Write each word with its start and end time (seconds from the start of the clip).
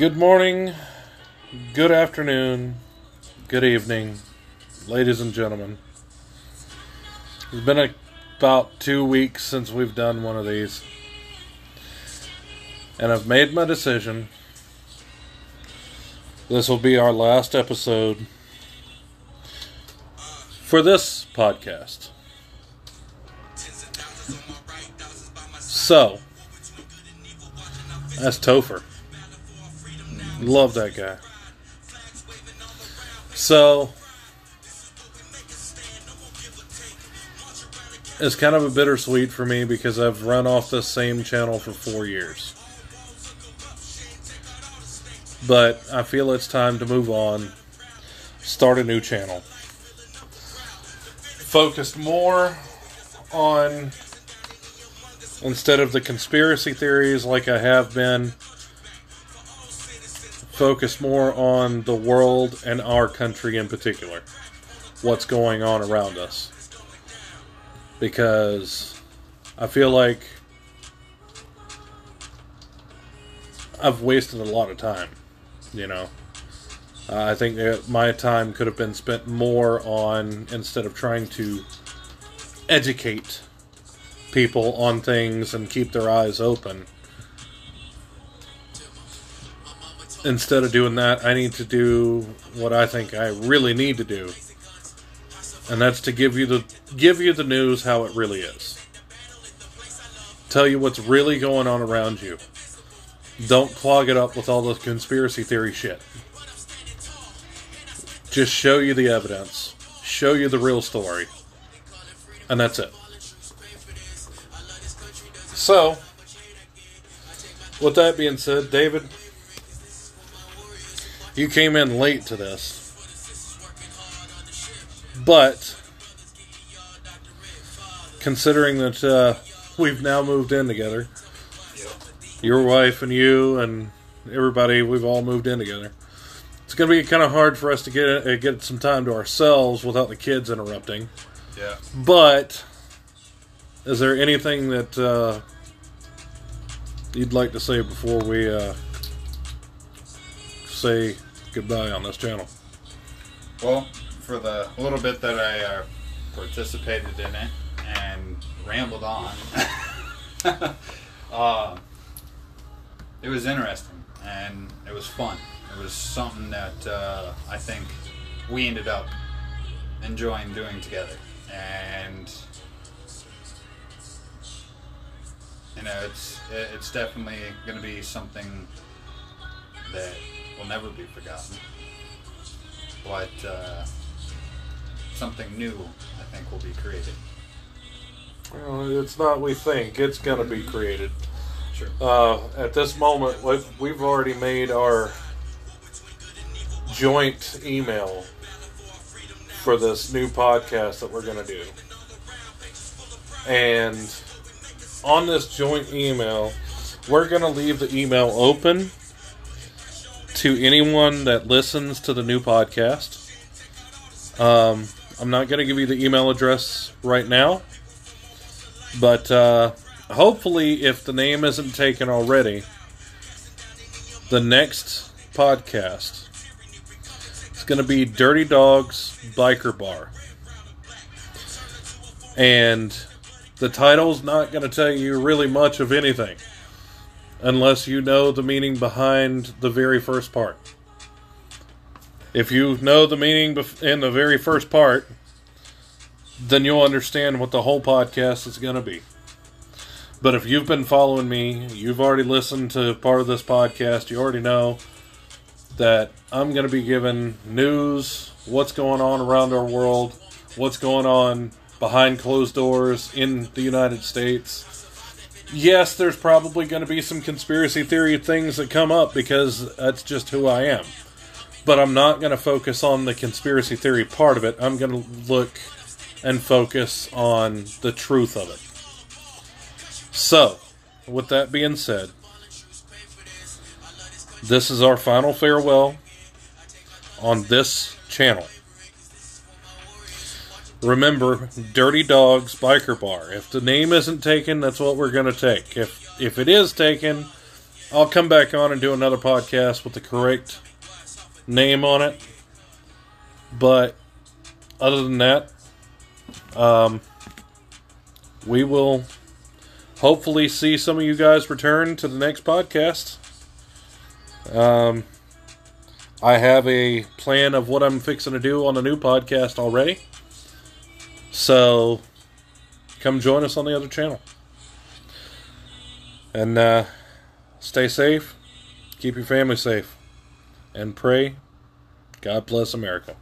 Good 0.00 0.16
morning, 0.16 0.72
good 1.74 1.92
afternoon, 1.92 2.76
good 3.48 3.62
evening, 3.62 4.16
ladies 4.88 5.20
and 5.20 5.30
gentlemen. 5.30 5.76
It's 7.52 7.66
been 7.66 7.78
a, 7.78 7.94
about 8.38 8.80
two 8.80 9.04
weeks 9.04 9.44
since 9.44 9.70
we've 9.70 9.94
done 9.94 10.22
one 10.22 10.38
of 10.38 10.46
these, 10.46 10.82
and 12.98 13.12
I've 13.12 13.26
made 13.26 13.52
my 13.52 13.66
decision. 13.66 14.30
This 16.48 16.66
will 16.70 16.78
be 16.78 16.96
our 16.96 17.12
last 17.12 17.54
episode 17.54 18.26
for 20.62 20.80
this 20.80 21.26
podcast. 21.34 22.08
So, 25.58 26.20
that's 28.18 28.38
Topher. 28.38 28.82
Love 30.40 30.74
that 30.74 30.96
guy. 30.96 31.18
So, 33.34 33.90
it's 38.20 38.36
kind 38.36 38.54
of 38.54 38.64
a 38.64 38.70
bittersweet 38.70 39.30
for 39.30 39.46
me 39.46 39.64
because 39.64 39.98
I've 39.98 40.24
run 40.24 40.46
off 40.46 40.70
the 40.70 40.82
same 40.82 41.24
channel 41.24 41.58
for 41.58 41.72
four 41.72 42.06
years. 42.06 42.54
But 45.46 45.82
I 45.92 46.02
feel 46.02 46.32
it's 46.32 46.46
time 46.46 46.78
to 46.80 46.86
move 46.86 47.08
on, 47.08 47.50
start 48.40 48.78
a 48.78 48.84
new 48.84 49.00
channel. 49.00 49.40
Focused 51.20 51.96
more 51.98 52.56
on, 53.32 53.90
instead 55.42 55.80
of 55.80 55.92
the 55.92 56.00
conspiracy 56.00 56.74
theories 56.74 57.24
like 57.24 57.48
I 57.48 57.58
have 57.58 57.94
been, 57.94 58.34
focus 60.60 61.00
more 61.00 61.32
on 61.36 61.80
the 61.84 61.94
world 61.94 62.62
and 62.66 62.82
our 62.82 63.08
country 63.08 63.56
in 63.56 63.66
particular. 63.66 64.22
What's 65.00 65.24
going 65.24 65.62
on 65.62 65.80
around 65.80 66.18
us. 66.18 66.52
Because 67.98 69.00
I 69.56 69.66
feel 69.66 69.88
like 69.88 70.20
I've 73.82 74.02
wasted 74.02 74.42
a 74.42 74.44
lot 74.44 74.70
of 74.70 74.76
time, 74.76 75.08
you 75.72 75.86
know. 75.86 76.10
Uh, 77.08 77.24
I 77.24 77.34
think 77.34 77.56
that 77.56 77.88
my 77.88 78.12
time 78.12 78.52
could 78.52 78.66
have 78.66 78.76
been 78.76 78.92
spent 78.92 79.26
more 79.26 79.80
on, 79.86 80.46
instead 80.52 80.84
of 80.84 80.94
trying 80.94 81.26
to 81.28 81.64
educate 82.68 83.40
people 84.30 84.74
on 84.74 85.00
things 85.00 85.54
and 85.54 85.70
keep 85.70 85.92
their 85.92 86.10
eyes 86.10 86.38
open. 86.38 86.84
Instead 90.24 90.64
of 90.64 90.72
doing 90.72 90.96
that, 90.96 91.24
I 91.24 91.34
need 91.34 91.52
to 91.52 91.64
do 91.64 92.26
what 92.54 92.72
I 92.72 92.86
think 92.86 93.14
I 93.14 93.28
really 93.28 93.72
need 93.72 93.96
to 93.96 94.04
do. 94.04 94.30
And 95.70 95.80
that's 95.80 96.00
to 96.02 96.12
give 96.12 96.36
you 96.36 96.46
the 96.46 96.64
give 96.96 97.20
you 97.20 97.32
the 97.32 97.44
news 97.44 97.84
how 97.84 98.04
it 98.04 98.14
really 98.14 98.40
is. 98.40 98.84
Tell 100.50 100.66
you 100.66 100.78
what's 100.78 100.98
really 100.98 101.38
going 101.38 101.66
on 101.66 101.80
around 101.80 102.20
you. 102.20 102.38
Don't 103.46 103.70
clog 103.70 104.08
it 104.08 104.16
up 104.16 104.36
with 104.36 104.48
all 104.48 104.62
the 104.62 104.74
conspiracy 104.74 105.44
theory 105.44 105.72
shit. 105.72 106.02
Just 108.30 108.52
show 108.52 108.78
you 108.78 108.92
the 108.94 109.08
evidence. 109.08 109.74
Show 110.02 110.34
you 110.34 110.48
the 110.48 110.58
real 110.58 110.82
story. 110.82 111.26
And 112.48 112.60
that's 112.60 112.78
it. 112.78 112.92
So, 115.54 115.96
with 117.80 117.94
that 117.94 118.16
being 118.16 118.36
said, 118.36 118.70
David, 118.70 119.04
you 121.40 121.48
came 121.48 121.74
in 121.74 121.98
late 121.98 122.26
to 122.26 122.36
this. 122.36 122.76
But, 125.24 125.76
considering 128.20 128.78
that 128.78 129.02
uh, 129.02 129.34
we've 129.78 130.02
now 130.02 130.22
moved 130.22 130.52
in 130.52 130.68
together, 130.68 131.08
your 132.42 132.62
wife 132.62 133.02
and 133.02 133.12
you 133.12 133.58
and 133.58 133.90
everybody, 134.30 134.82
we've 134.82 135.04
all 135.04 135.22
moved 135.22 135.46
in 135.46 135.58
together. 135.58 135.92
It's 136.64 136.74
going 136.74 136.90
to 136.90 137.02
be 137.02 137.08
kind 137.08 137.22
of 137.22 137.32
hard 137.32 137.58
for 137.58 137.72
us 137.72 137.82
to 137.82 137.90
get 137.90 138.06
uh, 138.08 138.36
get 138.36 138.62
some 138.62 138.78
time 138.78 139.04
to 139.06 139.12
ourselves 139.12 139.82
without 139.82 140.08
the 140.08 140.16
kids 140.16 140.50
interrupting. 140.50 141.08
Yeah. 141.58 141.76
But 141.94 142.64
is 143.84 143.98
there 143.98 144.16
anything 144.16 144.68
that 144.70 144.96
uh, 144.96 145.40
you'd 147.12 147.32
like 147.32 147.52
to 147.52 147.60
say 147.60 147.82
before 147.82 148.20
we 148.20 148.48
uh, 148.48 148.74
say 150.66 151.16
goodbye 151.52 151.90
on 151.90 152.02
this 152.02 152.16
channel? 152.16 152.46
Well, 153.62 153.86
for 154.20 154.38
the 154.38 154.68
little 154.78 155.00
bit 155.00 155.20
that 155.20 155.38
I 155.38 155.64
uh, 155.64 155.82
participated 156.34 157.18
in 157.18 157.34
it 157.34 157.50
and 157.96 158.36
rambled 158.66 159.04
on, 159.04 159.34
uh, 161.32 161.76
it 163.22 163.28
was 163.28 163.46
interesting 163.46 164.04
and 164.24 164.68
it 164.86 164.94
was 164.94 165.06
fun. 165.06 165.36
It 165.76 165.82
was 165.82 165.92
something 165.92 166.50
that 166.50 166.86
uh, 166.86 167.32
I 167.50 167.58
think 167.58 167.84
we 168.50 168.66
ended 168.68 168.88
up 168.88 169.06
enjoying 170.02 170.52
doing 170.52 170.80
together. 170.80 171.16
And 171.52 172.32
you 175.76 175.82
know, 175.82 176.00
it's 176.04 176.40
it's 176.72 176.92
definitely 176.92 177.38
going 177.66 177.76
to 177.76 177.82
be 177.82 178.02
something 178.02 178.66
that 179.92 180.14
will 180.60 180.68
never 180.68 180.90
be 180.90 181.04
forgotten. 181.04 181.56
But 183.04 183.48
uh, 183.48 183.84
something 185.14 185.56
new, 185.56 185.78
I 186.18 186.22
think, 186.24 186.50
will 186.50 186.58
be 186.58 186.72
created. 186.80 187.14
Well, 188.52 189.00
it's 189.00 189.18
not 189.18 189.40
we 189.40 189.54
think, 189.54 189.98
it's 189.98 190.18
going 190.18 190.38
to 190.38 190.44
be 190.44 190.62
created. 190.62 191.10
Sure. 191.72 191.88
Uh, 192.00 192.40
at 192.56 192.74
this 192.74 192.98
moment, 192.98 193.42
we've, 193.42 193.80
we've 193.80 194.02
already 194.02 194.34
made 194.34 194.70
our 194.70 195.10
joint 196.92 197.60
email 197.64 198.22
for 199.62 199.76
this 199.76 200.12
new 200.12 200.28
podcast 200.28 201.00
that 201.00 201.10
we're 201.10 201.22
going 201.22 201.38
to 201.38 201.46
do. 201.46 201.64
And 203.48 203.96
on 205.04 205.26
this 205.26 205.56
joint 205.56 205.92
email, 205.92 206.52
we're 207.08 207.28
going 207.28 207.42
to 207.42 207.48
leave 207.48 207.78
the 207.78 207.94
email 207.96 208.30
open 208.34 208.90
to 210.40 210.58
anyone 210.58 211.24
that 211.24 211.46
listens 211.46 212.00
to 212.00 212.14
the 212.14 212.22
new 212.22 212.40
podcast. 212.40 213.28
Um, 214.40 214.86
I'm 215.20 215.28
not 215.28 215.48
going 215.48 215.58
to 215.58 215.66
give 215.66 215.78
you 215.78 215.84
the 215.84 216.02
email 216.02 216.30
address 216.30 216.94
right 217.02 217.28
now, 217.28 217.60
but 218.98 219.30
uh, 219.30 219.72
hopefully, 220.10 220.86
if 220.86 221.04
the 221.04 221.12
name 221.12 221.44
isn't 221.44 221.74
taken 221.74 222.08
already, 222.08 222.62
the 224.30 224.40
next 224.40 225.12
podcast 225.34 226.30
is 227.54 227.62
going 227.64 227.76
to 227.76 227.86
be 227.86 228.06
Dirty 228.06 228.46
Dogs 228.46 229.18
Biker 229.36 229.76
Bar. 229.76 230.10
And 232.38 232.96
the 233.58 233.68
title's 233.68 234.22
not 234.22 234.52
going 234.52 234.62
to 234.62 234.74
tell 234.74 234.90
you 234.90 235.20
really 235.20 235.48
much 235.48 235.80
of 235.80 235.92
anything 235.92 236.38
unless 237.42 237.86
you 237.86 238.00
know 238.00 238.32
the 238.32 238.42
meaning 238.42 238.76
behind 238.76 239.54
the 239.60 239.70
very 239.70 240.00
first 240.00 240.32
part. 240.32 240.58
If 242.32 242.52
you 242.52 242.78
know 242.78 243.06
the 243.06 243.16
meaning 243.16 243.56
in 243.82 244.00
the 244.00 244.10
very 244.10 244.38
first 244.38 244.70
part, 244.70 245.08
then 246.40 246.64
you'll 246.64 246.82
understand 246.82 247.40
what 247.40 247.50
the 247.50 247.62
whole 247.62 247.80
podcast 247.80 248.46
is 248.46 248.58
going 248.58 248.76
to 248.76 248.82
be. 248.82 249.02
But 250.22 250.34
if 250.34 250.46
you've 250.46 250.66
been 250.66 250.84
following 250.84 251.28
me, 251.28 251.66
you've 251.68 252.00
already 252.00 252.22
listened 252.22 252.70
to 252.72 252.94
part 252.94 253.20
of 253.20 253.26
this 253.26 253.42
podcast, 253.42 254.10
you 254.10 254.20
already 254.20 254.40
know 254.40 254.78
that 255.76 256.12
I'm 256.30 256.52
going 256.52 256.66
to 256.66 256.72
be 256.72 256.82
giving 256.82 257.38
news, 257.46 258.30
what's 258.44 258.72
going 258.72 259.00
on 259.00 259.20
around 259.20 259.54
our 259.54 259.64
world, 259.64 260.14
what's 260.56 260.76
going 260.76 261.06
on 261.06 261.52
behind 261.78 262.18
closed 262.18 262.54
doors 262.54 263.12
in 263.14 263.48
the 263.54 263.62
United 263.62 264.02
States. 264.02 264.69
Yes, 265.52 265.96
there's 265.96 266.16
probably 266.16 266.66
going 266.66 266.82
to 266.82 266.88
be 266.88 267.02
some 267.02 267.20
conspiracy 267.20 267.82
theory 267.82 268.16
things 268.18 268.56
that 268.56 268.70
come 268.70 268.92
up 268.92 269.12
because 269.12 269.74
that's 269.76 270.02
just 270.02 270.30
who 270.30 270.46
I 270.46 270.62
am. 270.62 270.84
But 271.64 271.80
I'm 271.80 271.92
not 271.92 272.20
going 272.20 272.30
to 272.30 272.36
focus 272.36 272.84
on 272.84 273.04
the 273.04 273.14
conspiracy 273.14 273.74
theory 273.74 274.04
part 274.04 274.36
of 274.36 274.44
it. 274.44 274.56
I'm 274.60 274.78
going 274.78 275.02
to 275.02 275.32
look 275.32 275.50
and 276.22 276.40
focus 276.40 277.08
on 277.12 277.64
the 277.80 277.92
truth 277.92 278.36
of 278.36 278.48
it. 278.50 278.60
So, 280.14 280.58
with 281.06 281.28
that 281.28 281.50
being 281.50 281.76
said, 281.76 282.10
this 284.42 284.70
is 284.70 284.82
our 284.82 284.96
final 284.96 285.32
farewell 285.32 285.96
on 287.20 287.42
this 287.44 287.96
channel. 288.08 288.46
Remember, 290.82 291.50
Dirty 291.74 292.02
Dogs 292.02 292.54
Biker 292.54 292.98
Bar. 292.98 293.32
If 293.32 293.50
the 293.50 293.60
name 293.60 293.92
isn't 293.92 294.22
taken, 294.22 294.60
that's 294.60 294.80
what 294.80 294.96
we're 294.96 295.10
going 295.10 295.26
to 295.26 295.32
take. 295.32 295.76
If 295.76 296.20
if 296.20 296.38
it 296.38 296.48
is 296.48 296.72
taken, 296.72 297.26
I'll 297.92 298.08
come 298.08 298.28
back 298.28 298.54
on 298.54 298.72
and 298.72 298.80
do 298.80 298.92
another 298.92 299.18
podcast 299.18 299.84
with 299.84 299.92
the 299.92 300.00
correct 300.00 300.60
name 301.46 301.84
on 301.84 302.00
it. 302.00 302.20
But 303.58 303.94
other 304.80 305.02
than 305.02 305.18
that, 305.18 305.52
um, 306.56 307.00
we 308.46 308.64
will 308.64 309.04
hopefully 309.98 310.48
see 310.48 310.78
some 310.78 310.96
of 310.96 311.02
you 311.02 311.14
guys 311.14 311.50
return 311.50 311.96
to 311.96 312.08
the 312.08 312.16
next 312.16 312.44
podcast. 312.44 313.18
Um, 314.54 315.04
I 316.22 316.38
have 316.38 316.66
a 316.66 317.02
plan 317.18 317.54
of 317.54 317.68
what 317.68 317.82
I'm 317.82 318.00
fixing 318.00 318.32
to 318.32 318.38
do 318.38 318.66
on 318.66 318.74
the 318.74 318.82
new 318.82 318.96
podcast 318.96 319.58
already. 319.58 319.98
So 321.40 322.02
come 323.00 323.18
join 323.18 323.44
us 323.44 323.56
on 323.56 323.64
the 323.64 323.74
other 323.74 323.88
channel. 323.88 324.20
And 326.34 326.58
uh, 326.58 326.84
stay 327.60 327.88
safe, 327.88 328.34
keep 328.98 329.16
your 329.16 329.24
family 329.24 329.56
safe, 329.56 329.96
and 330.74 330.94
pray 330.94 331.36
God 332.20 332.44
bless 332.44 332.74
America. 332.74 333.16